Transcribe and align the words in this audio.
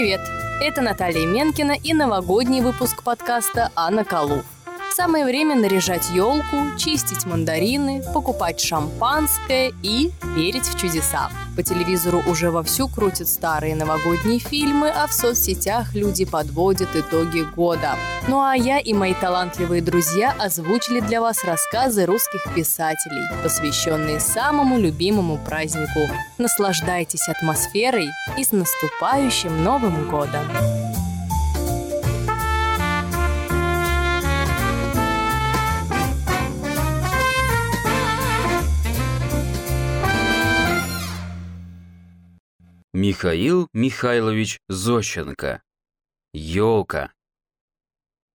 Привет! 0.00 0.22
Это 0.62 0.80
Наталья 0.80 1.26
Менкина 1.26 1.72
и 1.72 1.92
новогодний 1.92 2.62
выпуск 2.62 3.02
подкаста 3.02 3.70
«Анна 3.76 4.02
Калув». 4.02 4.46
Самое 5.00 5.24
время 5.24 5.54
наряжать 5.54 6.10
елку, 6.10 6.76
чистить 6.76 7.24
мандарины, 7.24 8.02
покупать 8.12 8.60
шампанское 8.60 9.72
и 9.82 10.10
верить 10.36 10.66
в 10.66 10.78
чудеса. 10.78 11.30
По 11.56 11.62
телевизору 11.62 12.22
уже 12.28 12.50
вовсю 12.50 12.86
крутят 12.86 13.26
старые 13.26 13.74
новогодние 13.74 14.38
фильмы, 14.38 14.90
а 14.90 15.06
в 15.06 15.14
соцсетях 15.14 15.94
люди 15.94 16.26
подводят 16.26 16.94
итоги 16.94 17.40
года. 17.56 17.96
Ну 18.28 18.42
а 18.42 18.54
я 18.54 18.78
и 18.78 18.92
мои 18.92 19.14
талантливые 19.14 19.80
друзья 19.80 20.34
озвучили 20.38 21.00
для 21.00 21.22
вас 21.22 21.44
рассказы 21.44 22.04
русских 22.04 22.54
писателей, 22.54 23.26
посвященные 23.42 24.20
самому 24.20 24.78
любимому 24.78 25.38
празднику. 25.38 26.10
Наслаждайтесь 26.36 27.26
атмосферой 27.26 28.10
и 28.36 28.44
с 28.44 28.52
наступающим 28.52 29.64
Новым 29.64 30.10
годом! 30.10 30.44
Михаил 42.92 43.68
Михайлович 43.72 44.58
Зощенко. 44.68 45.62
Ёлка. 46.32 47.12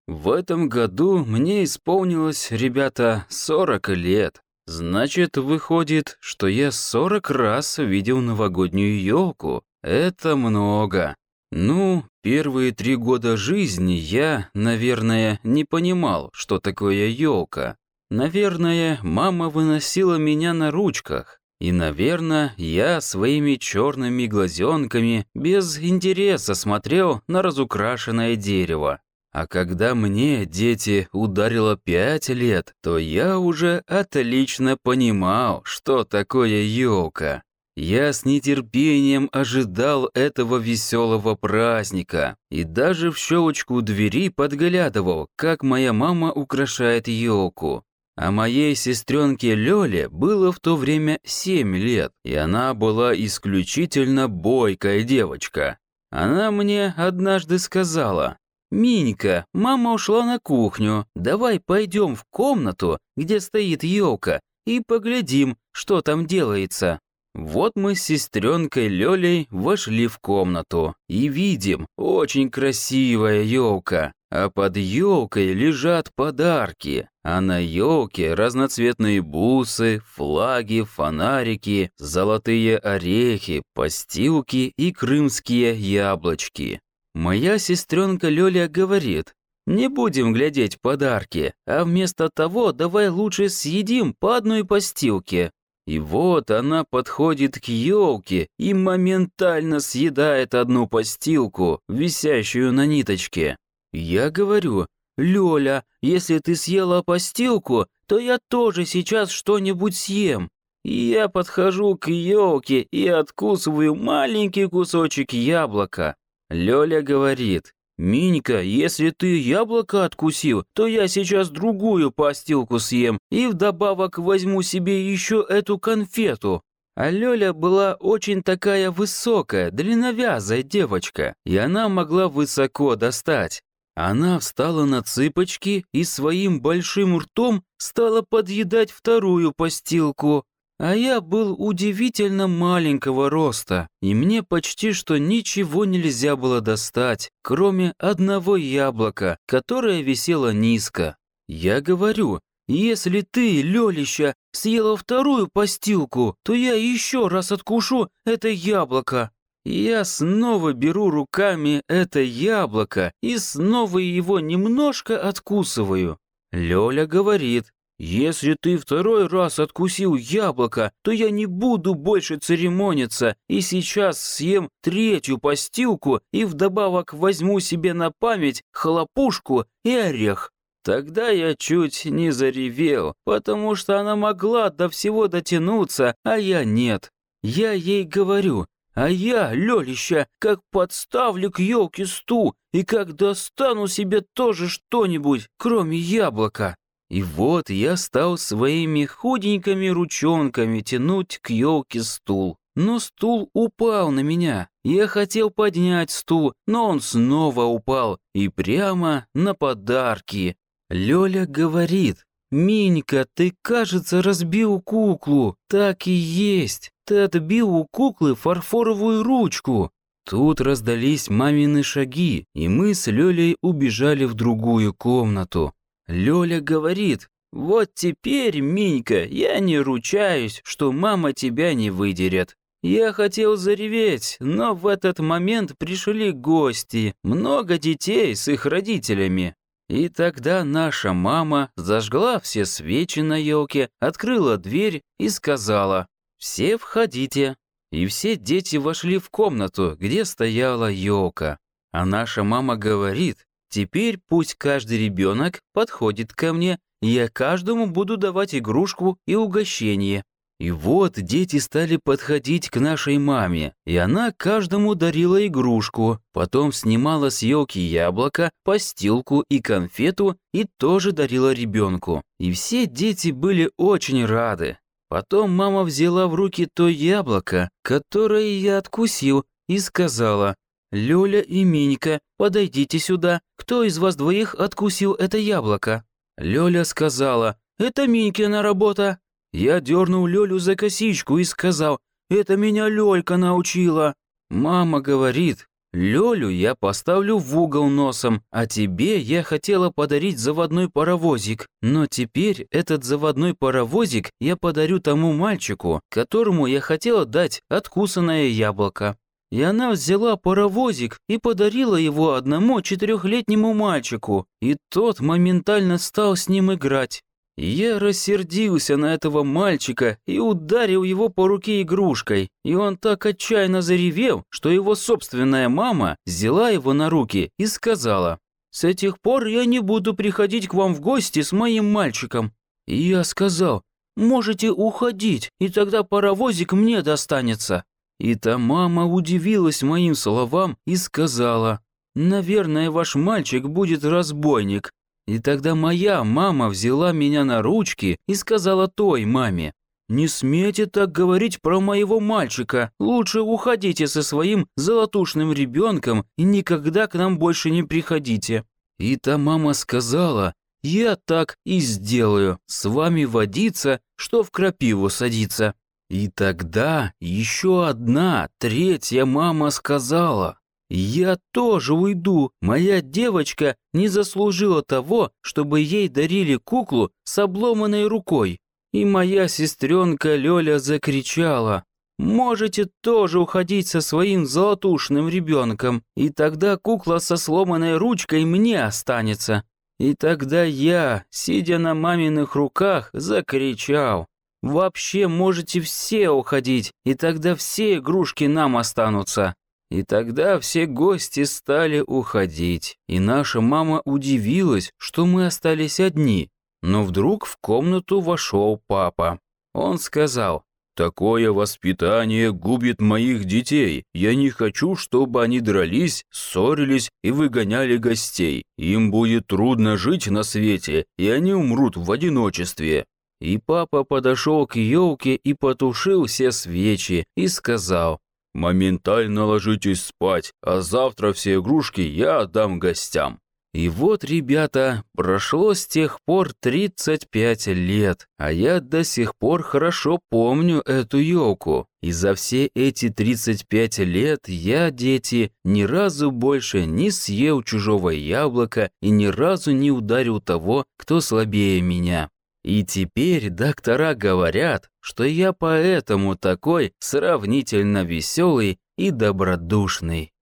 В 0.06 0.30
этом 0.30 0.70
году 0.70 1.18
мне 1.26 1.64
исполнилось, 1.64 2.50
ребята, 2.52 3.26
40 3.28 3.90
лет. 3.90 4.40
Значит, 4.66 5.36
выходит, 5.36 6.16
что 6.20 6.46
я 6.46 6.72
40 6.72 7.30
раз 7.32 7.76
видел 7.76 8.20
новогоднюю 8.20 8.98
елку. 8.98 9.62
Это 9.82 10.36
много. 10.36 11.16
Ну, 11.52 12.04
первые 12.22 12.72
три 12.72 12.96
года 12.96 13.36
жизни 13.36 13.92
я, 13.92 14.48
наверное, 14.54 15.38
не 15.42 15.64
понимал, 15.64 16.30
что 16.32 16.60
такое 16.60 17.08
елка. 17.08 17.76
Наверное, 18.08 19.00
мама 19.02 19.50
выносила 19.50 20.16
меня 20.16 20.54
на 20.54 20.70
ручках. 20.70 21.40
И, 21.60 21.72
наверное, 21.72 22.52
я 22.56 23.00
своими 23.00 23.54
черными 23.54 24.26
глазенками 24.26 25.26
без 25.34 25.78
интереса 25.78 26.54
смотрел 26.54 27.22
на 27.28 27.42
разукрашенное 27.42 28.36
дерево. 28.36 29.00
А 29.32 29.46
когда 29.46 29.94
мне, 29.94 30.46
дети, 30.46 31.08
ударило 31.12 31.76
пять 31.76 32.28
лет, 32.28 32.74
то 32.82 32.98
я 32.98 33.38
уже 33.38 33.82
отлично 33.86 34.78
понимал, 34.82 35.62
что 35.64 36.04
такое 36.04 36.62
елка. 36.62 37.42
Я 37.76 38.14
с 38.14 38.24
нетерпением 38.24 39.28
ожидал 39.32 40.08
этого 40.14 40.56
веселого 40.56 41.34
праздника 41.34 42.36
и 42.50 42.64
даже 42.64 43.10
в 43.10 43.18
щелочку 43.18 43.82
двери 43.82 44.30
подглядывал, 44.30 45.28
как 45.36 45.62
моя 45.62 45.92
мама 45.92 46.32
украшает 46.32 47.06
елку. 47.06 47.84
А 48.16 48.30
моей 48.30 48.74
сестренке 48.74 49.54
Лёле 49.54 50.08
было 50.08 50.50
в 50.50 50.58
то 50.58 50.76
время 50.76 51.20
семь 51.22 51.76
лет, 51.76 52.12
и 52.24 52.34
она 52.34 52.72
была 52.72 53.14
исключительно 53.14 54.26
бойкая 54.26 55.02
девочка. 55.02 55.78
Она 56.10 56.50
мне 56.50 56.94
однажды 56.96 57.58
сказала, 57.58 58.38
«Минька, 58.70 59.44
мама 59.52 59.92
ушла 59.92 60.24
на 60.24 60.38
кухню, 60.38 61.06
давай 61.14 61.60
пойдем 61.60 62.16
в 62.16 62.24
комнату, 62.30 62.98
где 63.16 63.38
стоит 63.38 63.84
елка, 63.84 64.40
и 64.64 64.80
поглядим, 64.80 65.58
что 65.72 66.00
там 66.00 66.26
делается». 66.26 67.00
Вот 67.38 67.72
мы 67.74 67.94
с 67.94 68.02
сестренкой 68.02 68.88
Лёлей 68.88 69.46
вошли 69.50 70.06
в 70.06 70.18
комнату 70.20 70.94
и 71.06 71.28
видим, 71.28 71.86
очень 71.98 72.48
красивая 72.50 73.42
елка, 73.42 74.14
а 74.30 74.48
под 74.48 74.78
елкой 74.78 75.52
лежат 75.52 76.10
подарки, 76.14 77.10
а 77.22 77.42
на 77.42 77.58
елке 77.58 78.32
разноцветные 78.32 79.20
бусы, 79.20 80.00
флаги, 80.14 80.80
фонарики, 80.80 81.90
золотые 81.98 82.78
орехи, 82.78 83.62
постилки 83.74 84.72
и 84.78 84.90
крымские 84.90 85.74
яблочки. 85.74 86.80
Моя 87.14 87.58
сестренка 87.58 88.30
Лёля 88.30 88.66
говорит, 88.66 89.34
не 89.66 89.88
будем 89.88 90.32
глядеть 90.32 90.80
подарки, 90.80 91.52
а 91.66 91.84
вместо 91.84 92.30
того 92.32 92.72
давай 92.72 93.08
лучше 93.08 93.50
съедим 93.50 94.14
по 94.18 94.38
одной 94.38 94.64
постилке. 94.64 95.50
И 95.86 96.00
вот 96.00 96.50
она 96.50 96.84
подходит 96.84 97.60
к 97.60 97.68
елке 97.68 98.48
и 98.58 98.74
моментально 98.74 99.78
съедает 99.78 100.54
одну 100.54 100.88
постилку, 100.88 101.80
висящую 101.88 102.72
на 102.72 102.86
ниточке. 102.86 103.56
Я 103.92 104.30
говорю, 104.30 104.86
Лёля, 105.16 105.84
если 106.02 106.40
ты 106.40 106.56
съела 106.56 107.02
постилку, 107.02 107.86
то 108.08 108.18
я 108.18 108.38
тоже 108.48 108.84
сейчас 108.84 109.30
что-нибудь 109.30 109.96
съем. 109.96 110.50
И 110.84 110.92
я 110.92 111.28
подхожу 111.28 111.96
к 111.96 112.08
елке 112.08 112.80
и 112.80 113.08
откусываю 113.08 113.94
маленький 113.94 114.66
кусочек 114.66 115.32
яблока. 115.32 116.16
Лёля 116.48 117.02
говорит, 117.02 117.72
«Минька, 117.98 118.60
если 118.60 119.10
ты 119.10 119.38
яблоко 119.38 120.04
откусил, 120.04 120.64
то 120.74 120.86
я 120.86 121.08
сейчас 121.08 121.48
другую 121.48 122.10
постилку 122.10 122.78
съем 122.78 123.18
и 123.30 123.46
вдобавок 123.46 124.18
возьму 124.18 124.62
себе 124.62 125.10
еще 125.10 125.44
эту 125.48 125.78
конфету». 125.78 126.62
А 126.94 127.10
Лёля 127.10 127.52
была 127.52 127.94
очень 127.94 128.42
такая 128.42 128.90
высокая, 128.90 129.70
длинновязая 129.70 130.62
девочка, 130.62 131.34
и 131.44 131.56
она 131.56 131.90
могла 131.90 132.28
высоко 132.28 132.96
достать. 132.96 133.62
Она 133.94 134.38
встала 134.38 134.84
на 134.84 135.02
цыпочки 135.02 135.86
и 135.92 136.04
своим 136.04 136.60
большим 136.60 137.18
ртом 137.18 137.64
стала 137.78 138.20
подъедать 138.22 138.90
вторую 138.90 139.52
постилку. 139.56 140.44
А 140.78 140.94
я 140.94 141.22
был 141.22 141.54
удивительно 141.54 142.48
маленького 142.48 143.30
роста, 143.30 143.88
и 144.02 144.14
мне 144.14 144.42
почти 144.42 144.92
что 144.92 145.16
ничего 145.16 145.86
нельзя 145.86 146.36
было 146.36 146.60
достать, 146.60 147.30
кроме 147.42 147.94
одного 147.98 148.56
яблока, 148.56 149.38
которое 149.46 150.02
висело 150.02 150.52
низко. 150.52 151.16
Я 151.48 151.80
говорю, 151.80 152.40
если 152.68 153.22
ты, 153.22 153.62
Лёлища, 153.62 154.34
съела 154.52 154.96
вторую 154.96 155.48
постилку, 155.50 156.36
то 156.44 156.52
я 156.52 156.74
еще 156.74 157.28
раз 157.28 157.52
откушу 157.52 158.10
это 158.26 158.48
яблоко. 158.48 159.30
Я 159.64 160.04
снова 160.04 160.74
беру 160.74 161.10
руками 161.10 161.82
это 161.88 162.20
яблоко 162.20 163.12
и 163.22 163.38
снова 163.38 163.98
его 163.98 164.40
немножко 164.40 165.20
откусываю. 165.20 166.18
Лёля 166.52 167.06
говорит, 167.06 167.72
«Если 167.98 168.56
ты 168.60 168.76
второй 168.76 169.26
раз 169.26 169.58
откусил 169.58 170.16
яблоко, 170.16 170.92
то 171.02 171.10
я 171.10 171.30
не 171.30 171.46
буду 171.46 171.94
больше 171.94 172.36
церемониться 172.36 173.36
и 173.48 173.60
сейчас 173.60 174.20
съем 174.20 174.68
третью 174.82 175.38
постилку 175.38 176.20
и 176.32 176.44
вдобавок 176.44 177.14
возьму 177.14 177.60
себе 177.60 177.94
на 177.94 178.10
память 178.10 178.62
хлопушку 178.72 179.64
и 179.84 179.92
орех». 179.94 180.52
Тогда 180.84 181.30
я 181.30 181.56
чуть 181.56 182.04
не 182.04 182.30
заревел, 182.30 183.14
потому 183.24 183.74
что 183.74 183.98
она 183.98 184.14
могла 184.14 184.70
до 184.70 184.88
всего 184.88 185.26
дотянуться, 185.26 186.14
а 186.22 186.38
я 186.38 186.64
нет. 186.64 187.10
Я 187.42 187.72
ей 187.72 188.04
говорю, 188.04 188.66
а 188.94 189.10
я, 189.10 189.52
Лёлища, 189.52 190.26
как 190.38 190.60
подставлю 190.70 191.50
к 191.50 191.58
елке 191.58 192.06
стул 192.06 192.54
и 192.72 192.82
как 192.82 193.14
достану 193.14 193.88
себе 193.88 194.22
тоже 194.32 194.68
что-нибудь, 194.68 195.48
кроме 195.58 195.98
яблока. 195.98 196.76
И 197.08 197.22
вот 197.22 197.70
я 197.70 197.96
стал 197.96 198.36
своими 198.36 199.04
худенькими 199.04 199.88
ручонками 199.88 200.80
тянуть 200.80 201.38
к 201.40 201.50
елке 201.50 202.02
стул. 202.02 202.58
Но 202.74 202.98
стул 202.98 203.48
упал 203.54 204.10
на 204.10 204.20
меня. 204.20 204.68
Я 204.84 205.06
хотел 205.06 205.50
поднять 205.50 206.10
стул, 206.10 206.52
но 206.66 206.88
он 206.88 207.00
снова 207.00 207.62
упал 207.62 208.18
и 208.34 208.48
прямо 208.48 209.26
на 209.34 209.54
подарки. 209.54 210.56
Лёля 210.90 211.46
говорит, 211.46 212.26
«Минька, 212.50 213.26
ты, 213.34 213.54
кажется, 213.62 214.22
разбил 214.22 214.80
куклу. 214.80 215.56
Так 215.68 216.06
и 216.06 216.12
есть. 216.12 216.92
Ты 217.06 217.20
отбил 217.20 217.70
у 217.70 217.86
куклы 217.90 218.34
фарфоровую 218.34 219.22
ручку». 219.22 219.90
Тут 220.28 220.60
раздались 220.60 221.30
мамины 221.30 221.82
шаги, 221.82 222.46
и 222.54 222.68
мы 222.68 222.94
с 222.94 223.06
Лёлей 223.06 223.56
убежали 223.62 224.24
в 224.24 224.34
другую 224.34 224.92
комнату. 224.92 225.72
Лёля 226.08 226.60
говорит, 226.60 227.28
«Вот 227.52 227.90
теперь, 227.94 228.60
Минька, 228.60 229.24
я 229.24 229.58
не 229.60 229.78
ручаюсь, 229.78 230.60
что 230.64 230.92
мама 230.92 231.32
тебя 231.32 231.74
не 231.74 231.90
выдерет». 231.90 232.56
Я 232.82 233.12
хотел 233.12 233.56
зареветь, 233.56 234.36
но 234.38 234.74
в 234.74 234.86
этот 234.86 235.18
момент 235.18 235.76
пришли 235.76 236.30
гости, 236.30 237.14
много 237.24 237.78
детей 237.78 238.36
с 238.36 238.46
их 238.46 238.66
родителями. 238.66 239.56
И 239.88 240.08
тогда 240.08 240.62
наша 240.64 241.12
мама 241.12 241.70
зажгла 241.76 242.38
все 242.40 242.64
свечи 242.64 243.20
на 243.20 243.36
елке, 243.40 243.88
открыла 244.00 244.56
дверь 244.56 245.02
и 245.18 245.28
сказала 245.28 246.08
«Все 246.38 246.76
входите». 246.76 247.56
и 247.92 248.06
все 248.06 248.36
дети 248.36 248.76
вошли 248.76 249.18
в 249.18 249.30
комнату, 249.30 249.96
где 249.98 250.24
стояла 250.24 250.90
елка. 250.90 251.58
А 251.92 252.04
наша 252.04 252.42
мама 252.44 252.76
говорит, 252.76 253.46
теперь 253.76 254.18
пусть 254.26 254.54
каждый 254.54 255.04
ребенок 255.04 255.60
подходит 255.74 256.32
ко 256.32 256.54
мне, 256.54 256.78
я 257.02 257.28
каждому 257.28 257.86
буду 257.86 258.16
давать 258.16 258.54
игрушку 258.54 259.18
и 259.26 259.34
угощение. 259.34 260.24
И 260.58 260.70
вот 260.70 261.20
дети 261.20 261.58
стали 261.58 261.98
подходить 262.02 262.70
к 262.70 262.80
нашей 262.80 263.18
маме, 263.18 263.74
и 263.84 263.94
она 263.98 264.32
каждому 264.32 264.94
дарила 264.94 265.46
игрушку, 265.46 266.20
потом 266.32 266.72
снимала 266.72 267.28
с 267.28 267.42
елки 267.42 267.78
яблоко, 267.78 268.50
постилку 268.64 269.44
и 269.50 269.60
конфету 269.60 270.38
и 270.54 270.64
тоже 270.78 271.12
дарила 271.12 271.52
ребенку. 271.52 272.22
И 272.38 272.52
все 272.52 272.86
дети 272.86 273.28
были 273.30 273.70
очень 273.76 274.24
рады. 274.24 274.78
Потом 275.10 275.50
мама 275.50 275.82
взяла 275.82 276.28
в 276.28 276.34
руки 276.34 276.66
то 276.72 276.88
яблоко, 276.88 277.68
которое 277.82 278.58
я 278.58 278.78
откусил, 278.78 279.44
и 279.68 279.78
сказала, 279.78 280.54
«Лёля 280.92 281.40
и 281.40 281.64
Минька, 281.64 282.20
подойдите 282.36 282.98
сюда. 282.98 283.40
Кто 283.56 283.82
из 283.82 283.98
вас 283.98 284.16
двоих 284.16 284.54
откусил 284.54 285.14
это 285.14 285.36
яблоко?» 285.38 286.04
Лёля 286.36 286.84
сказала, 286.84 287.56
«Это 287.78 288.06
Минькина 288.06 288.62
работа». 288.62 289.18
Я 289.52 289.80
дернул 289.80 290.26
Лёлю 290.26 290.58
за 290.58 290.76
косичку 290.76 291.38
и 291.38 291.44
сказал, 291.44 291.98
«Это 292.30 292.56
меня 292.56 292.88
Лёлька 292.88 293.36
научила». 293.36 294.14
Мама 294.48 295.00
говорит, 295.00 295.68
«Лёлю 295.92 296.50
я 296.50 296.74
поставлю 296.74 297.38
в 297.38 297.58
угол 297.58 297.88
носом, 297.88 298.42
а 298.50 298.66
тебе 298.66 299.18
я 299.18 299.42
хотела 299.42 299.90
подарить 299.90 300.38
заводной 300.38 300.88
паровозик. 300.90 301.66
Но 301.80 302.06
теперь 302.06 302.66
этот 302.70 303.02
заводной 303.02 303.54
паровозик 303.54 304.30
я 304.40 304.56
подарю 304.56 305.00
тому 305.00 305.32
мальчику, 305.32 306.00
которому 306.10 306.66
я 306.66 306.80
хотела 306.80 307.24
дать 307.24 307.62
откусанное 307.68 308.48
яблоко». 308.48 309.16
И 309.50 309.62
она 309.62 309.90
взяла 309.90 310.36
паровозик 310.36 311.18
и 311.28 311.38
подарила 311.38 311.96
его 311.96 312.34
одному 312.34 312.80
четырехлетнему 312.82 313.74
мальчику, 313.74 314.46
и 314.60 314.76
тот 314.90 315.20
моментально 315.20 315.98
стал 315.98 316.36
с 316.36 316.48
ним 316.48 316.72
играть. 316.72 317.22
Я 317.58 317.98
рассердился 317.98 318.98
на 318.98 319.14
этого 319.14 319.42
мальчика 319.42 320.18
и 320.26 320.38
ударил 320.38 321.04
его 321.04 321.30
по 321.30 321.48
руке 321.48 321.80
игрушкой, 321.80 322.50
и 322.64 322.74
он 322.74 322.98
так 322.98 323.24
отчаянно 323.24 323.80
заревел, 323.80 324.44
что 324.50 324.68
его 324.68 324.94
собственная 324.94 325.70
мама 325.70 326.16
взяла 326.26 326.68
его 326.68 326.92
на 326.92 327.08
руки 327.08 327.50
и 327.58 327.66
сказала, 327.66 328.40
«С 328.70 328.84
этих 328.84 329.20
пор 329.20 329.46
я 329.46 329.64
не 329.64 329.78
буду 329.78 330.12
приходить 330.12 330.68
к 330.68 330.74
вам 330.74 330.94
в 330.94 331.00
гости 331.00 331.40
с 331.40 331.52
моим 331.52 331.90
мальчиком». 331.90 332.52
И 332.86 332.94
я 332.96 333.24
сказал, 333.24 333.82
«Можете 334.16 334.70
уходить, 334.70 335.50
и 335.58 335.70
тогда 335.70 336.02
паровозик 336.02 336.74
мне 336.74 337.00
достанется». 337.00 337.84
И 338.18 338.34
та 338.34 338.58
мама 338.58 339.04
удивилась 339.04 339.82
моим 339.82 340.14
словам 340.14 340.76
и 340.86 340.96
сказала, 340.96 341.80
«Наверное, 342.14 342.90
ваш 342.90 343.14
мальчик 343.14 343.66
будет 343.66 344.04
разбойник, 344.04 344.90
и 345.26 345.38
тогда 345.38 345.74
моя 345.74 346.24
мама 346.24 346.68
взяла 346.68 347.12
меня 347.12 347.44
на 347.44 347.60
ручки 347.60 348.18
и 348.28 348.34
сказала 348.34 348.88
той 348.88 349.24
маме, 349.24 349.72
«Не 350.08 350.28
смейте 350.28 350.86
так 350.86 351.10
говорить 351.10 351.60
про 351.60 351.80
моего 351.80 352.20
мальчика. 352.20 352.92
Лучше 353.00 353.40
уходите 353.40 354.06
со 354.06 354.22
своим 354.22 354.68
золотушным 354.76 355.52
ребенком 355.52 356.24
и 356.38 356.44
никогда 356.44 357.08
к 357.08 357.14
нам 357.14 357.38
больше 357.38 357.70
не 357.70 357.82
приходите». 357.82 358.64
И 358.98 359.16
та 359.16 359.36
мама 359.36 359.74
сказала, 359.74 360.54
«Я 360.82 361.16
так 361.16 361.56
и 361.64 361.80
сделаю. 361.80 362.60
С 362.66 362.88
вами 362.88 363.24
водиться, 363.24 364.00
что 364.14 364.44
в 364.44 364.52
крапиву 364.52 365.10
садиться». 365.10 365.74
И 366.08 366.28
тогда 366.28 367.12
еще 367.20 367.86
одна, 367.86 368.48
третья 368.58 369.24
мама 369.24 369.70
сказала, 369.70 370.58
«Я 370.88 371.36
тоже 371.52 371.94
уйду. 371.94 372.52
Моя 372.60 373.00
девочка 373.00 373.74
не 373.92 374.06
заслужила 374.06 374.82
того, 374.82 375.32
чтобы 375.40 375.80
ей 375.80 376.08
дарили 376.08 376.56
куклу 376.56 377.10
с 377.24 377.38
обломанной 377.38 378.06
рукой». 378.06 378.60
И 378.92 379.04
моя 379.04 379.48
сестренка 379.48 380.36
Лёля 380.36 380.78
закричала, 380.78 381.84
«Можете 382.18 382.88
тоже 383.02 383.40
уходить 383.40 383.88
со 383.88 384.00
своим 384.00 384.46
золотушным 384.46 385.28
ребенком, 385.28 386.04
и 386.16 386.30
тогда 386.30 386.76
кукла 386.76 387.18
со 387.18 387.36
сломанной 387.36 387.96
ручкой 387.96 388.44
мне 388.44 388.84
останется». 388.84 389.64
И 389.98 390.14
тогда 390.14 390.62
я, 390.62 391.24
сидя 391.30 391.78
на 391.78 391.94
маминых 391.94 392.54
руках, 392.54 393.08
закричал, 393.14 394.26
«Вообще 394.62 395.28
можете 395.28 395.80
все 395.80 396.30
уходить, 396.30 396.92
и 397.04 397.14
тогда 397.14 397.54
все 397.54 397.96
игрушки 397.96 398.44
нам 398.44 398.76
останутся». 398.76 399.54
И 399.90 400.02
тогда 400.02 400.58
все 400.58 400.86
гости 400.86 401.44
стали 401.44 402.00
уходить, 402.00 402.96
и 403.06 403.20
наша 403.20 403.60
мама 403.60 404.02
удивилась, 404.04 404.90
что 404.98 405.26
мы 405.26 405.46
остались 405.46 406.00
одни. 406.00 406.48
Но 406.82 407.04
вдруг 407.04 407.46
в 407.46 407.56
комнату 407.60 408.20
вошел 408.20 408.80
папа. 408.88 409.38
Он 409.74 409.98
сказал, 409.98 410.64
«Такое 410.96 411.52
воспитание 411.52 412.52
губит 412.52 413.02
моих 413.02 413.44
детей. 413.44 414.04
Я 414.14 414.34
не 414.34 414.48
хочу, 414.48 414.96
чтобы 414.96 415.42
они 415.42 415.60
дрались, 415.60 416.24
ссорились 416.32 417.10
и 417.22 417.30
выгоняли 417.30 417.98
гостей. 417.98 418.64
Им 418.78 419.10
будет 419.10 419.46
трудно 419.46 419.98
жить 419.98 420.26
на 420.28 420.42
свете, 420.42 421.04
и 421.18 421.28
они 421.28 421.52
умрут 421.52 421.96
в 421.96 422.10
одиночестве». 422.10 423.04
И 423.40 423.58
папа 423.58 424.04
подошел 424.04 424.66
к 424.66 424.76
елке 424.76 425.34
и 425.34 425.54
потушил 425.54 426.26
все 426.26 426.52
свечи 426.52 427.24
и 427.36 427.48
сказал, 427.48 428.20
Моментально 428.56 429.44
ложитесь 429.44 430.06
спать, 430.06 430.54
а 430.62 430.80
завтра 430.80 431.34
все 431.34 431.56
игрушки 431.56 432.00
я 432.00 432.40
отдам 432.40 432.78
гостям. 432.78 433.38
И 433.74 433.90
вот, 433.90 434.24
ребята, 434.24 435.04
прошло 435.14 435.74
с 435.74 435.86
тех 435.86 436.20
пор 436.24 436.54
35 436.60 437.66
лет, 437.66 438.26
а 438.38 438.50
я 438.50 438.80
до 438.80 439.04
сих 439.04 439.36
пор 439.36 439.62
хорошо 439.62 440.20
помню 440.30 440.80
эту 440.86 441.18
елку. 441.18 441.86
И 442.00 442.12
за 442.12 442.34
все 442.34 442.70
эти 442.74 443.10
35 443.10 443.98
лет 443.98 444.48
я, 444.48 444.90
дети, 444.90 445.52
ни 445.62 445.82
разу 445.82 446.30
больше 446.30 446.86
не 446.86 447.10
съел 447.10 447.62
чужого 447.62 448.08
яблока 448.08 448.90
и 449.02 449.10
ни 449.10 449.26
разу 449.26 449.72
не 449.72 449.90
ударил 449.90 450.40
того, 450.40 450.86
кто 450.96 451.20
слабее 451.20 451.82
меня. 451.82 452.30
И 452.66 452.82
теперь 452.82 453.48
доктора 453.48 454.14
говорят, 454.14 454.90
что 454.98 455.22
я 455.22 455.52
поэтому 455.52 456.34
такой 456.34 456.96
сравнительно 456.98 458.02
веселый 458.02 458.80
и 458.96 459.12
добродушный. 459.12 460.32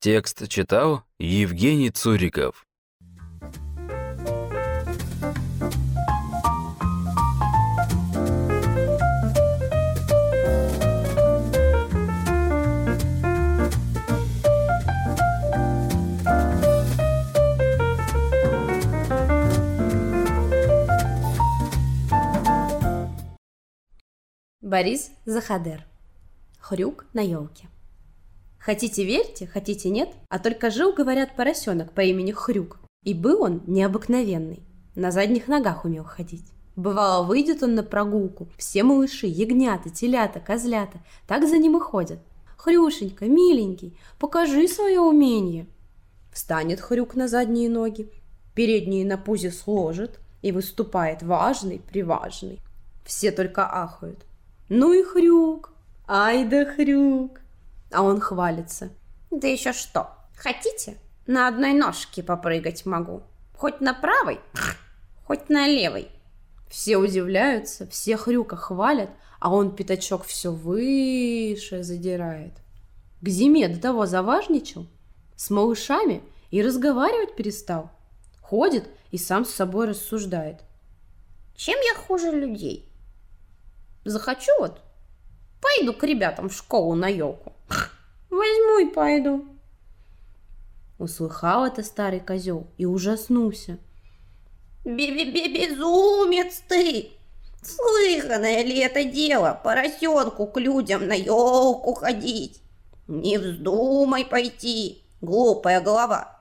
Текст 0.00 0.48
читал 0.48 1.04
Евгений 1.20 1.90
Цуриков. 1.90 2.65
Борис 24.76 25.10
Захадер. 25.24 25.86
Хрюк 26.60 27.06
на 27.14 27.20
елке. 27.20 27.66
Хотите 28.58 29.06
верьте, 29.06 29.46
хотите 29.46 29.88
нет, 29.88 30.10
а 30.28 30.38
только 30.38 30.70
жил, 30.70 30.92
говорят, 30.92 31.34
поросенок 31.34 31.92
по 31.92 32.02
имени 32.02 32.32
Хрюк. 32.32 32.78
И 33.02 33.14
был 33.14 33.40
он 33.40 33.62
необыкновенный. 33.66 34.62
На 34.94 35.12
задних 35.12 35.48
ногах 35.48 35.86
умел 35.86 36.04
ходить. 36.04 36.52
Бывало, 36.76 37.26
выйдет 37.26 37.62
он 37.62 37.74
на 37.74 37.84
прогулку. 37.84 38.50
Все 38.58 38.82
малыши, 38.82 39.26
ягнята, 39.26 39.88
телята, 39.88 40.40
козлята 40.40 40.98
так 41.26 41.48
за 41.48 41.56
ним 41.56 41.78
и 41.78 41.80
ходят. 41.80 42.18
Хрюшенька, 42.58 43.24
миленький, 43.24 43.96
покажи 44.18 44.68
свое 44.68 45.00
умение. 45.00 45.68
Встанет 46.34 46.82
Хрюк 46.82 47.14
на 47.14 47.28
задние 47.28 47.70
ноги, 47.70 48.10
передние 48.54 49.06
на 49.06 49.16
пузе 49.16 49.52
сложит 49.52 50.20
и 50.42 50.52
выступает 50.52 51.22
важный, 51.22 51.78
приважный. 51.78 52.60
Все 53.06 53.30
только 53.30 53.64
ахают. 53.64 54.26
Ну 54.68 54.92
и 54.92 55.02
хрюк, 55.02 55.72
ай 56.08 56.44
да 56.44 56.64
хрюк. 56.64 57.40
А 57.92 58.02
он 58.02 58.20
хвалится. 58.20 58.90
Да 59.30 59.46
еще 59.46 59.72
что, 59.72 60.10
хотите? 60.34 60.98
На 61.26 61.48
одной 61.48 61.72
ножке 61.72 62.22
попрыгать 62.22 62.84
могу. 62.84 63.22
Хоть 63.56 63.80
на 63.80 63.94
правой, 63.94 64.40
хоть 65.24 65.48
на 65.48 65.66
левой. 65.66 66.08
Все 66.68 66.96
удивляются, 66.96 67.86
все 67.86 68.16
хрюка 68.16 68.56
хвалят, 68.56 69.10
а 69.40 69.52
он 69.52 69.74
пятачок 69.74 70.24
все 70.24 70.50
выше 70.50 71.82
задирает. 71.82 72.52
К 73.20 73.28
зиме 73.28 73.68
до 73.68 73.80
того 73.80 74.06
заважничал, 74.06 74.86
с 75.36 75.50
малышами 75.50 76.22
и 76.50 76.60
разговаривать 76.60 77.36
перестал. 77.36 77.90
Ходит 78.40 78.88
и 79.10 79.18
сам 79.18 79.44
с 79.44 79.50
собой 79.50 79.88
рассуждает. 79.88 80.60
Чем 81.56 81.78
я 81.80 81.94
хуже 81.94 82.30
людей? 82.30 82.85
Захочу 84.06 84.52
вот, 84.60 84.80
пойду 85.60 85.92
к 85.92 86.04
ребятам 86.04 86.48
в 86.48 86.54
школу 86.54 86.94
на 86.94 87.08
елку. 87.08 87.52
Возьму 88.30 88.78
и 88.78 88.94
пойду. 88.94 89.44
Услыхал 91.00 91.66
это 91.66 91.82
старый 91.82 92.20
козел 92.20 92.68
и 92.78 92.86
ужаснулся. 92.86 93.78
Бе-бе-бе-безумец 94.84 96.62
ты! 96.68 97.10
Слыханное 97.60 98.62
ли 98.62 98.78
это 98.78 99.02
дело 99.02 99.60
поросенку 99.64 100.46
к 100.46 100.60
людям 100.60 101.08
на 101.08 101.14
елку 101.14 101.94
ходить? 101.94 102.62
Не 103.08 103.38
вздумай 103.38 104.24
пойти, 104.24 105.02
глупая 105.20 105.80
голова, 105.80 106.38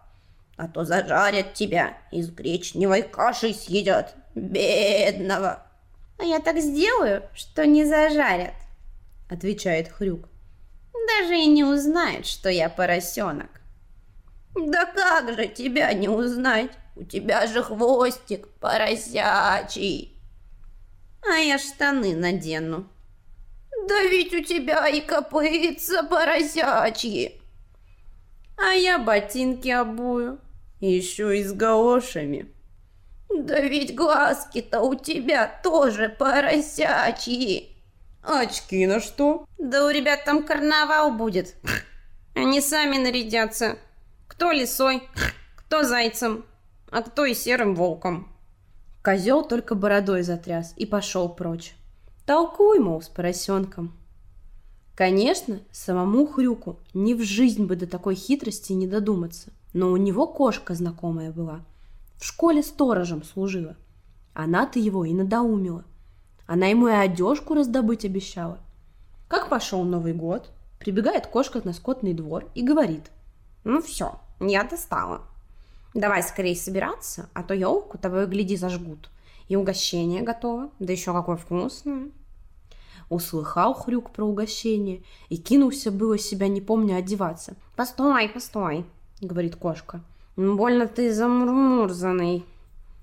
а 0.55 0.67
то 0.67 0.85
зажарят 0.85 1.55
тебя 1.55 1.97
и 2.11 2.21
с 2.21 2.29
гречневой 2.29 3.01
кашей 3.01 3.55
съедят, 3.55 4.13
бедного. 4.35 5.64
А 6.17 6.23
я 6.23 6.39
так 6.39 6.59
сделаю, 6.59 7.23
что 7.33 7.65
не 7.65 7.85
зажарят, 7.85 8.53
отвечает 9.29 9.89
Хрюк. 9.89 10.29
Даже 11.07 11.37
и 11.37 11.45
не 11.45 11.63
узнают, 11.63 12.25
что 12.25 12.49
я 12.49 12.69
поросенок. 12.69 13.49
Да 14.55 14.85
как 14.85 15.35
же 15.35 15.47
тебя 15.47 15.93
не 15.93 16.07
узнать? 16.07 16.71
У 16.95 17.03
тебя 17.03 17.45
же 17.45 17.61
хвостик 17.61 18.47
поросячий. 18.59 20.17
А 21.29 21.35
я 21.35 21.59
штаны 21.59 22.15
надену. 22.15 22.87
Да 23.87 24.01
ведь 24.03 24.33
у 24.33 24.41
тебя 24.41 24.87
и 24.87 25.01
копытца 25.01 26.03
поросячьи. 26.03 27.41
А 28.57 28.71
я 28.71 28.97
ботинки 28.97 29.67
обую, 29.67 30.39
еще 30.79 31.37
и 31.37 31.43
с 31.43 31.51
галошами. 31.51 32.54
Да 33.29 33.59
ведь 33.59 33.95
глазки-то 33.95 34.81
у 34.81 34.95
тебя 34.95 35.47
тоже 35.63 36.09
поросячьи. 36.09 37.75
Очки 38.21 38.87
на 38.87 38.99
что? 38.99 39.45
Да 39.57 39.85
у 39.85 39.89
ребят 39.89 40.25
там 40.25 40.43
карнавал 40.43 41.11
будет. 41.11 41.55
Они 42.35 42.61
сами 42.61 42.97
нарядятся. 42.97 43.77
Кто 44.27 44.51
лисой, 44.51 45.03
кто 45.55 45.83
зайцем, 45.83 46.45
а 46.91 47.01
кто 47.01 47.25
и 47.25 47.33
серым 47.33 47.75
волком. 47.75 48.27
Козел 49.03 49.43
только 49.43 49.75
бородой 49.75 50.23
затряс 50.23 50.73
и 50.75 50.85
пошел 50.85 51.29
прочь. 51.29 51.75
Толкуй, 52.25 52.79
мол, 52.79 53.01
с 53.01 53.07
поросенком. 53.07 53.93
Конечно, 54.95 55.59
самому 55.71 56.25
Хрюку 56.25 56.79
ни 56.93 57.13
в 57.13 57.21
жизнь 57.21 57.65
бы 57.65 57.75
до 57.75 57.85
такой 57.85 58.15
хитрости 58.15 58.71
не 58.71 58.87
додуматься, 58.87 59.51
но 59.73 59.91
у 59.91 59.97
него 59.97 60.25
кошка 60.25 60.73
знакомая 60.73 61.31
была. 61.31 61.63
В 62.17 62.25
школе 62.25 62.63
сторожем 62.63 63.23
служила. 63.23 63.75
Она-то 64.33 64.79
его 64.79 65.05
и 65.05 65.13
надоумила. 65.13 65.83
Она 66.47 66.67
ему 66.67 66.87
и 66.87 66.91
одежку 66.91 67.53
раздобыть 67.53 68.05
обещала. 68.05 68.59
Как 69.27 69.49
пошел 69.49 69.83
Новый 69.83 70.13
год, 70.13 70.51
прибегает 70.79 71.27
кошка 71.27 71.61
на 71.63 71.73
скотный 71.73 72.13
двор 72.13 72.45
и 72.53 72.61
говорит. 72.61 73.11
Ну 73.63 73.81
все, 73.81 74.19
я 74.39 74.63
достала. 74.63 75.21
Давай 75.93 76.21
скорее 76.21 76.55
собираться, 76.55 77.29
а 77.33 77.41
то 77.41 77.53
елку 77.53 77.97
того 77.97 78.25
гляди 78.25 78.57
зажгут. 78.57 79.09
И 79.47 79.55
угощение 79.55 80.21
готово, 80.21 80.69
да 80.79 80.91
еще 80.91 81.13
какое 81.13 81.37
вкусное. 81.37 82.09
Услыхал 83.09 83.73
Хрюк 83.73 84.11
про 84.11 84.25
угощение 84.25 85.03
и 85.29 85.37
кинулся 85.37 85.91
было 85.91 86.17
себя, 86.17 86.47
не 86.47 86.61
помня, 86.61 86.95
одеваться. 86.95 87.55
«Постой, 87.75 88.27
постой»,— 88.29 88.85
говорит 89.21 89.55
кошка. 89.55 90.01
«Ну, 90.35 90.57
«Больно 90.57 90.87
ты 90.87 91.13
замурмурзанный. 91.13 92.45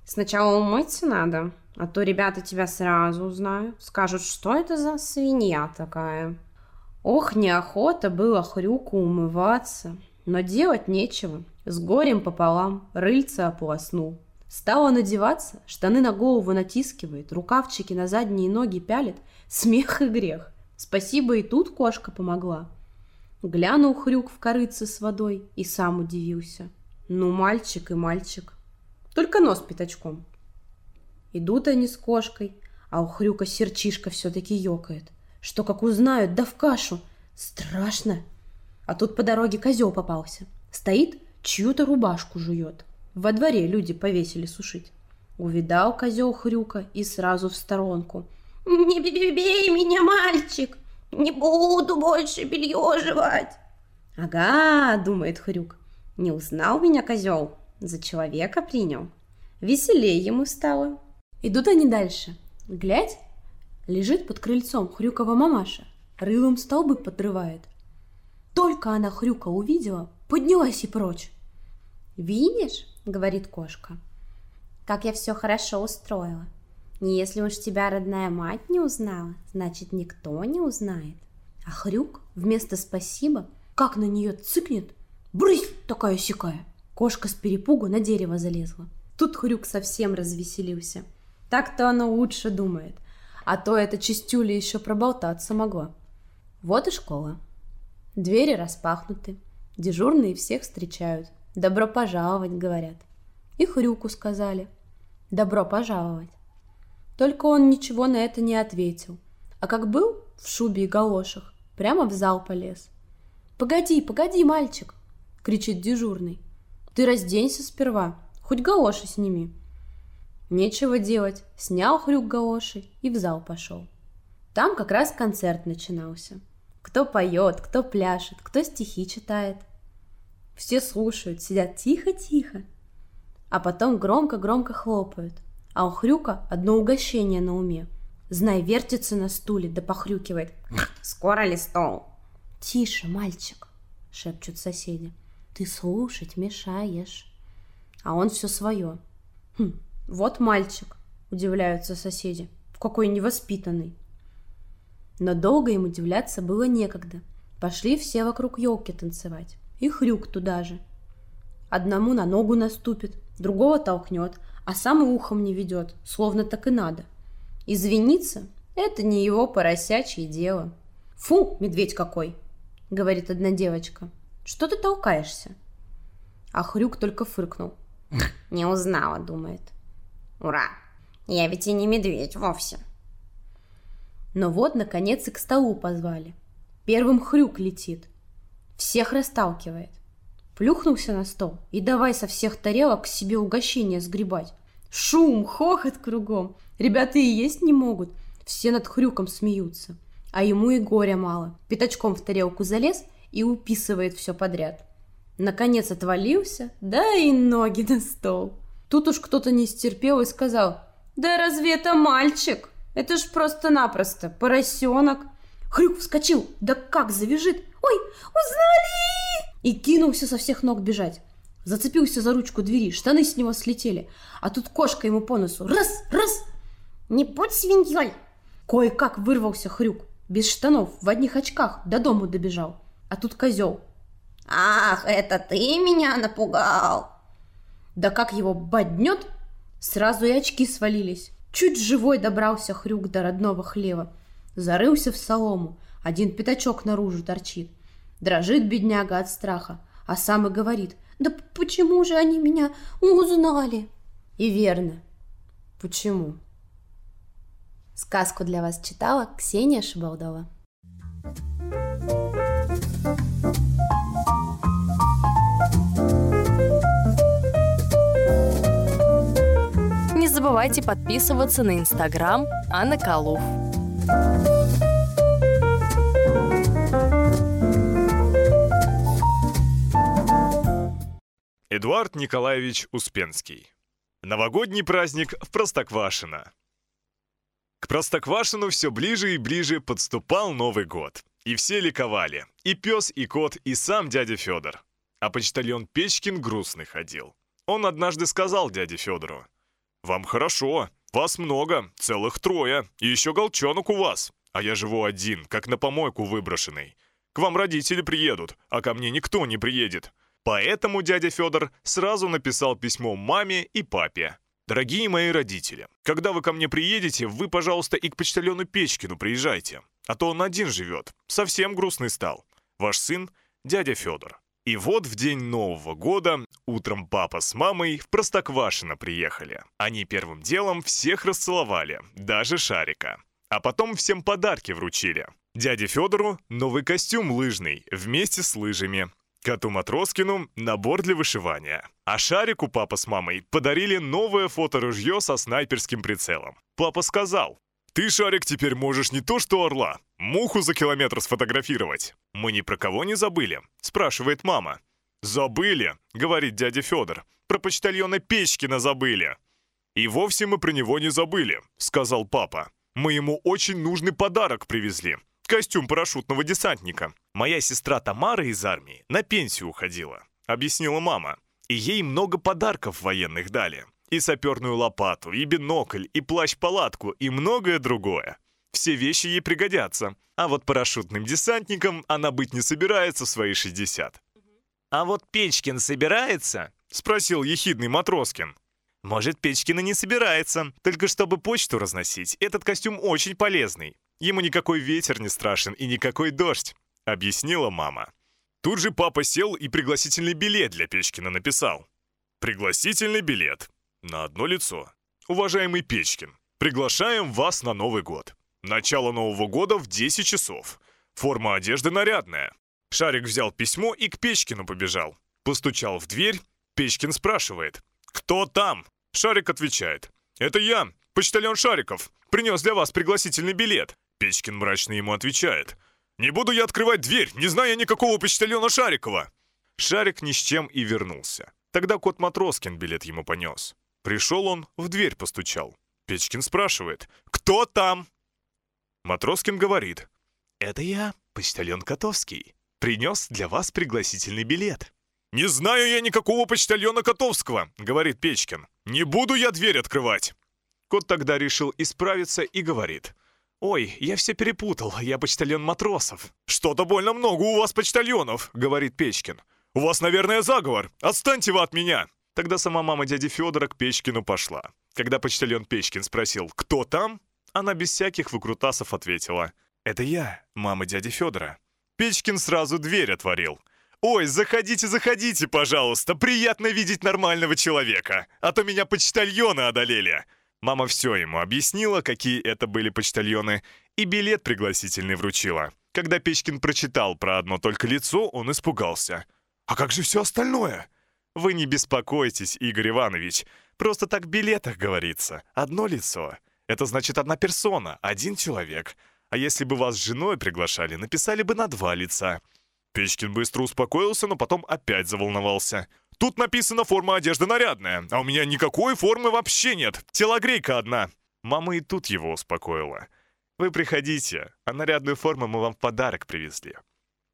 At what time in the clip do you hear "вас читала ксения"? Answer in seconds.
258.63-259.83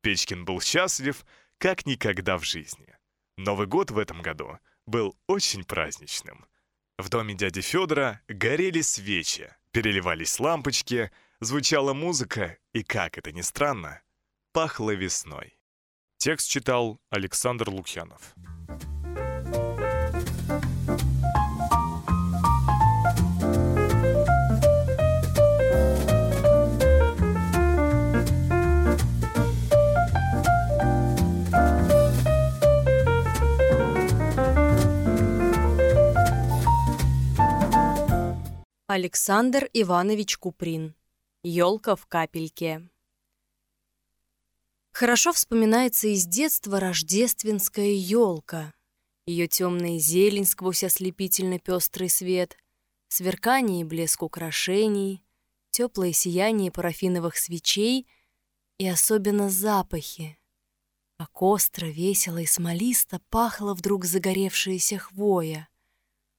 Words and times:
Печкин 0.03 0.45
был 0.45 0.61
счастлив, 0.61 1.27
как 1.59 1.85
никогда 1.85 2.39
в 2.39 2.45
жизни. 2.45 2.97
Новый 3.37 3.67
год 3.67 3.91
в 3.91 3.99
этом 3.99 4.23
году 4.23 4.61
был 4.87 5.17
очень 5.27 5.65
праздничным. 5.65 6.47
В 6.97 7.09
доме 7.09 7.35
дяди 7.35 7.61
Федора 7.61 8.21
горели 8.29 8.83
свечи, 8.83 9.53
переливались 9.73 10.39
лампочки, 10.39 11.11
звучала 11.41 11.93
музыка 11.93 12.59
и, 12.73 12.83
как 12.83 13.19
это 13.19 13.33
ни 13.33 13.43
странно, 13.43 14.03
пахло 14.53 14.91
весной. 14.91 15.59
Текст 16.19 16.49
читал 16.49 17.01
Александр 17.11 17.71
Лукьянов. 17.71 18.35
Александр 38.91 39.71
Иванович 39.73 40.39
Куприн. 40.39 40.98
Ёлка 41.45 41.95
в 41.95 42.07
капельке. 42.07 42.91
Хорошо 44.91 45.33
вспоминается 45.33 46.09
из 46.09 46.27
детства 46.27 46.81
рождественская 46.81 47.93
елка. 47.93 48.75
Ее 49.25 49.47
темная 49.47 50.01
зелень 50.01 50.47
сквозь 50.47 50.83
ослепительно 50.83 51.61
пестрый 51.61 52.09
свет, 52.09 52.57
сверкание 53.07 53.83
и 53.83 53.85
блеск 53.85 54.21
украшений, 54.25 55.23
теплое 55.71 56.13
сияние 56.13 56.73
парафиновых 56.73 57.37
свечей 57.37 58.09
и 58.79 58.89
особенно 58.89 59.49
запахи. 59.49 60.37
Как 61.19 61.41
остро, 61.41 61.87
весело 61.87 62.39
и 62.39 62.47
смолисто 62.47 63.21
пахло 63.29 63.75
вдруг 63.75 64.05
загоревшаяся 64.05 64.99
хвоя— 64.99 65.69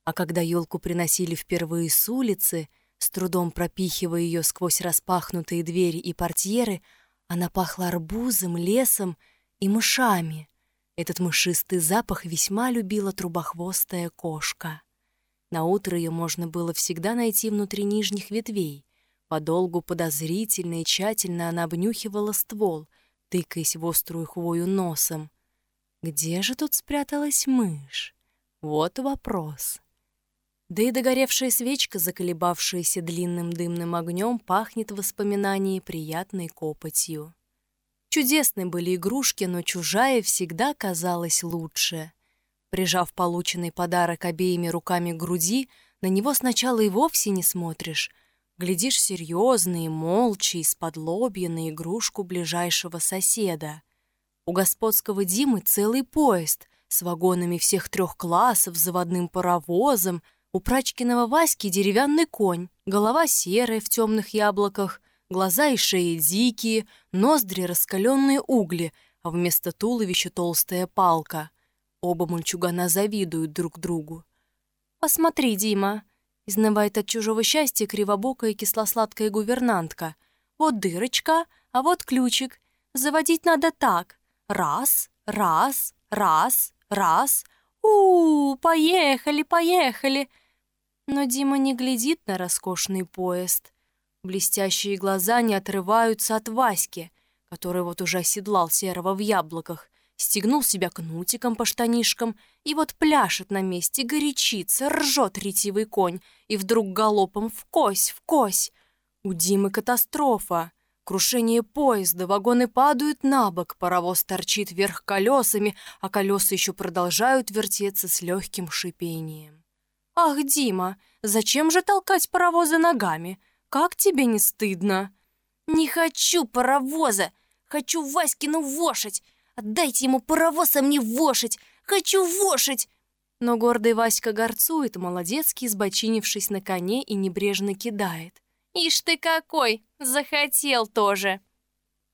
а 0.09 0.13
когда 0.13 0.41
елку 0.41 0.79
приносили 0.79 1.35
впервые 1.35 1.87
с 1.91 2.09
улицы, 2.09 2.67
с 2.99 3.09
трудом 3.09 3.51
пропихивая 3.51 4.21
ее 4.21 4.43
сквозь 4.43 4.81
распахнутые 4.81 5.63
двери 5.63 5.97
и 5.97 6.13
портьеры, 6.13 6.81
она 7.27 7.49
пахла 7.49 7.87
арбузом, 7.87 8.57
лесом 8.57 9.17
и 9.59 9.67
мышами. 9.67 10.49
Этот 10.95 11.19
мышистый 11.19 11.79
запах 11.79 12.25
весьма 12.25 12.71
любила 12.71 13.13
трубохвостая 13.13 14.09
кошка. 14.09 14.81
На 15.49 15.63
утро 15.63 15.97
ее 15.97 16.11
можно 16.11 16.47
было 16.47 16.73
всегда 16.73 17.15
найти 17.15 17.49
внутри 17.49 17.83
нижних 17.83 18.29
ветвей. 18.31 18.85
Подолгу 19.29 19.81
подозрительно 19.81 20.81
и 20.81 20.83
тщательно 20.83 21.49
она 21.49 21.63
обнюхивала 21.63 22.33
ствол, 22.33 22.87
тыкаясь 23.29 23.75
в 23.75 23.85
острую 23.87 24.25
хвою 24.25 24.67
носом. 24.67 25.31
Где 26.01 26.41
же 26.41 26.55
тут 26.55 26.73
спряталась 26.73 27.47
мышь? 27.47 28.15
Вот 28.61 28.99
вопрос. 28.99 29.79
Да 30.69 30.83
и 30.83 30.91
догоревшая 30.91 31.49
свечка, 31.49 31.97
заколебавшаяся 31.97 33.01
длинным 33.01 33.51
дымным 33.51 33.95
огнем, 33.95 34.37
пахнет 34.37 34.91
в 34.91 34.97
воспоминании 34.97 35.79
приятной 35.79 36.47
копотью. 36.47 37.33
Чудесны 38.09 38.67
были 38.67 38.95
игрушки, 38.95 39.45
но 39.45 39.63
чужая 39.63 40.21
всегда 40.21 40.75
казалась 40.75 41.41
лучше. 41.41 42.11
Прижав 42.69 43.13
полученный 43.13 43.71
подарок 43.71 44.25
обеими 44.25 44.67
руками 44.67 45.11
к 45.11 45.17
груди, 45.17 45.69
на 46.01 46.07
него 46.07 46.35
сначала 46.35 46.81
и 46.81 46.89
вовсе 46.89 47.31
не 47.31 47.41
смотришь. 47.41 48.11
Глядишь 48.59 49.01
серьезно 49.01 49.85
и 49.85 49.87
молча 49.87 50.59
из-под 50.59 50.97
лобья 50.97 51.49
на 51.49 51.69
игрушку 51.69 52.21
ближайшего 52.23 52.99
соседа. 52.99 53.81
У 54.45 54.51
господского 54.51 55.25
Димы 55.25 55.61
целый 55.61 56.03
поезд 56.03 56.67
с 56.89 57.01
вагонами 57.01 57.57
всех 57.57 57.89
трех 57.89 58.17
классов, 58.17 58.75
заводным 58.75 59.29
паровозом— 59.29 60.21
у 60.51 60.59
Прачкиного 60.59 61.27
Васьки 61.27 61.69
деревянный 61.69 62.25
конь, 62.25 62.69
голова 62.85 63.27
серая 63.27 63.79
в 63.79 63.87
темных 63.87 64.29
яблоках, 64.29 65.01
глаза 65.29 65.67
и 65.67 65.77
шеи 65.77 66.17
дикие, 66.17 66.87
ноздри 67.11 67.63
раскаленные 67.63 68.41
угли, 68.41 68.91
а 69.21 69.29
вместо 69.29 69.71
туловища 69.71 70.31
толстая 70.31 70.87
палка. 70.87 71.51
Оба 72.01 72.25
мальчугана 72.25 72.89
завидуют 72.89 73.51
друг 73.53 73.79
другу. 73.79 74.23
«Посмотри, 74.99 75.55
Дима!»— 75.55 76.03
изнывает 76.47 76.97
от 76.97 77.05
чужого 77.05 77.43
счастья 77.43 77.85
кривобокая 77.85 78.53
кисло-сладкая 78.53 79.29
гувернантка. 79.29 80.15
«Вот 80.57 80.79
дырочка, 80.79 81.45
а 81.71 81.83
вот 81.83 82.03
ключик. 82.03 82.59
Заводить 82.95 83.45
надо 83.45 83.71
так. 83.71 84.17
Раз, 84.47 85.09
раз, 85.27 85.93
раз, 86.09 86.73
раз. 86.89 87.45
У, 87.83 88.53
-у 88.55 88.57
поехали, 88.57 89.43
поехали!» 89.43 90.27
Но 91.11 91.23
Дима 91.23 91.57
не 91.57 91.73
глядит 91.73 92.21
на 92.27 92.37
роскошный 92.37 93.03
поезд. 93.03 93.73
Блестящие 94.23 94.95
глаза 94.95 95.41
не 95.41 95.55
отрываются 95.55 96.35
от 96.35 96.47
Васьки, 96.47 97.11
который 97.49 97.81
вот 97.81 97.99
уже 98.03 98.19
оседлал 98.19 98.69
серого 98.69 99.15
в 99.15 99.17
яблоках, 99.17 99.89
стегнул 100.17 100.61
себя 100.61 100.91
кнутиком 100.91 101.55
по 101.55 101.65
штанишкам 101.65 102.37
и 102.63 102.75
вот 102.75 102.93
пляшет 102.93 103.49
на 103.49 103.63
месте, 103.63 104.03
горячится, 104.03 104.87
ржет 104.87 105.39
ретивый 105.39 105.85
конь 105.85 106.19
и 106.47 106.57
вдруг 106.57 106.93
галопом 106.93 107.49
в 107.49 107.65
кось, 107.71 108.11
в 108.11 108.21
кось. 108.27 108.71
У 109.23 109.33
Димы 109.33 109.71
катастрофа. 109.71 110.71
Крушение 111.05 111.63
поезда, 111.63 112.27
вагоны 112.27 112.67
падают 112.67 113.23
на 113.23 113.49
бок, 113.49 113.77
паровоз 113.79 114.23
торчит 114.23 114.71
вверх 114.71 115.03
колесами, 115.05 115.75
а 116.01 116.09
колеса 116.09 116.53
еще 116.53 116.71
продолжают 116.71 117.49
вертеться 117.49 118.07
с 118.07 118.21
легким 118.21 118.69
шипением. 118.69 119.58
«Ах, 120.21 120.43
Дима, 120.43 120.97
зачем 121.23 121.71
же 121.71 121.81
толкать 121.81 122.29
паровозы 122.29 122.77
ногами? 122.77 123.39
Как 123.69 123.95
тебе 123.95 124.25
не 124.25 124.37
стыдно?» 124.37 125.13
«Не 125.65 125.87
хочу 125.87 126.43
паровоза! 126.43 127.31
Хочу 127.65 128.03
Васькину 128.03 128.61
вошить! 128.61 129.23
Отдайте 129.55 130.05
ему 130.05 130.19
паровоз, 130.19 130.75
а 130.75 130.81
мне 130.81 130.99
вошить! 130.99 131.57
Хочу 131.83 132.25
вошить!» 132.43 132.89
Но 133.39 133.55
гордый 133.55 133.93
Васька 133.93 134.33
горцует, 134.33 134.97
молодецкий, 134.97 135.69
сбочинившись 135.69 136.49
на 136.49 136.59
коне 136.59 137.01
и 137.01 137.13
небрежно 137.13 137.73
кидает. 137.73 138.41
«Ишь 138.73 138.99
ты 138.99 139.17
какой! 139.17 139.85
Захотел 139.99 140.85
тоже!» 140.85 141.39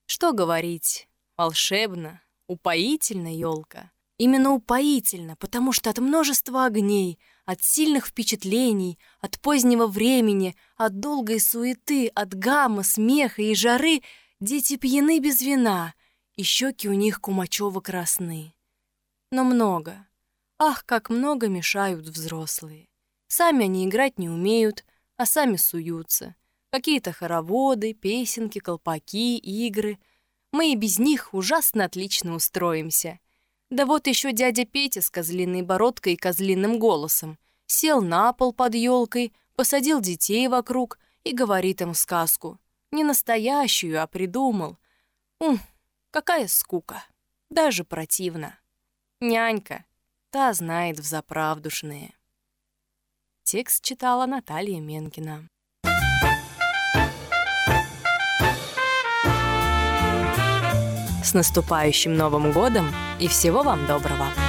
Что 0.06 0.32
говорить? 0.32 1.10
Волшебно, 1.38 2.22
упоительно, 2.46 3.36
елка. 3.36 3.90
Именно 4.20 4.52
упоительно, 4.52 5.36
потому 5.38 5.72
что 5.72 5.90
от 5.90 5.98
множества 5.98 6.66
огней, 6.66 7.18
от 7.46 7.64
сильных 7.64 8.08
впечатлений, 8.08 8.98
от 9.22 9.40
позднего 9.40 9.88
времени, 9.88 10.56
от 10.78 11.00
долгой 11.00 11.40
суеты, 11.40 12.08
от 12.08 12.34
гамма, 12.34 12.84
смеха 12.84 13.42
и 13.42 13.54
жары 13.54 14.02
дети 14.40 14.78
пьяны 14.78 15.20
без 15.20 15.42
вина, 15.42 15.94
и 16.36 16.44
щеки 16.44 16.90
у 16.90 16.94
них 16.94 17.22
кумачево 17.22 17.80
красны. 17.80 18.54
Но 19.32 19.44
много, 19.44 20.08
ах, 20.58 20.86
как 20.86 21.10
много 21.10 21.48
мешают 21.48 22.08
взрослые. 22.08 22.90
Сами 23.28 23.66
они 23.66 23.86
играть 23.86 24.20
не 24.20 24.30
умеют, 24.30 24.84
а 25.18 25.26
сами 25.26 25.56
суются. 25.56 26.36
Какие-то 26.72 27.14
хороводы, 27.14 27.94
песенки, 27.94 28.60
колпаки, 28.60 29.38
игры. 29.38 30.00
Мы 30.52 30.74
и 30.74 30.76
без 30.76 31.00
них 31.00 31.34
ужасно 31.34 31.86
отлично 31.86 32.36
устроимся— 32.36 33.20
да 33.70 33.86
вот 33.86 34.08
еще 34.08 34.32
дядя 34.32 34.66
Петя 34.66 35.02
с 35.02 35.10
козлиной 35.10 35.62
бородкой 35.62 36.14
и 36.14 36.18
козлиным 36.18 36.78
голосом 36.78 37.38
сел 37.66 38.02
на 38.02 38.32
пол 38.34 38.54
под 38.54 38.76
елкой, 38.76 39.34
посадил 39.56 40.02
детей 40.02 40.48
вокруг 40.48 41.00
и 41.24 41.34
говорит 41.34 41.82
им 41.82 41.94
сказку. 41.94 42.60
Не 42.92 43.04
настоящую, 43.04 44.02
а 44.02 44.08
придумал. 44.08 44.78
Ум, 45.40 45.60
какая 46.12 46.48
скука. 46.48 47.04
Даже 47.50 47.84
противно. 47.84 48.58
Нянька, 49.20 49.86
та 50.30 50.54
знает 50.54 51.00
взаправдушные. 51.00 52.14
Текст 53.44 53.84
читала 53.84 54.26
Наталья 54.26 54.80
Менкина. 54.80 55.50
Наступающим 61.36 62.16
Новым 62.16 62.52
годом 62.52 62.88
и 63.20 63.28
всего 63.28 63.62
вам 63.62 63.86
доброго! 63.86 64.45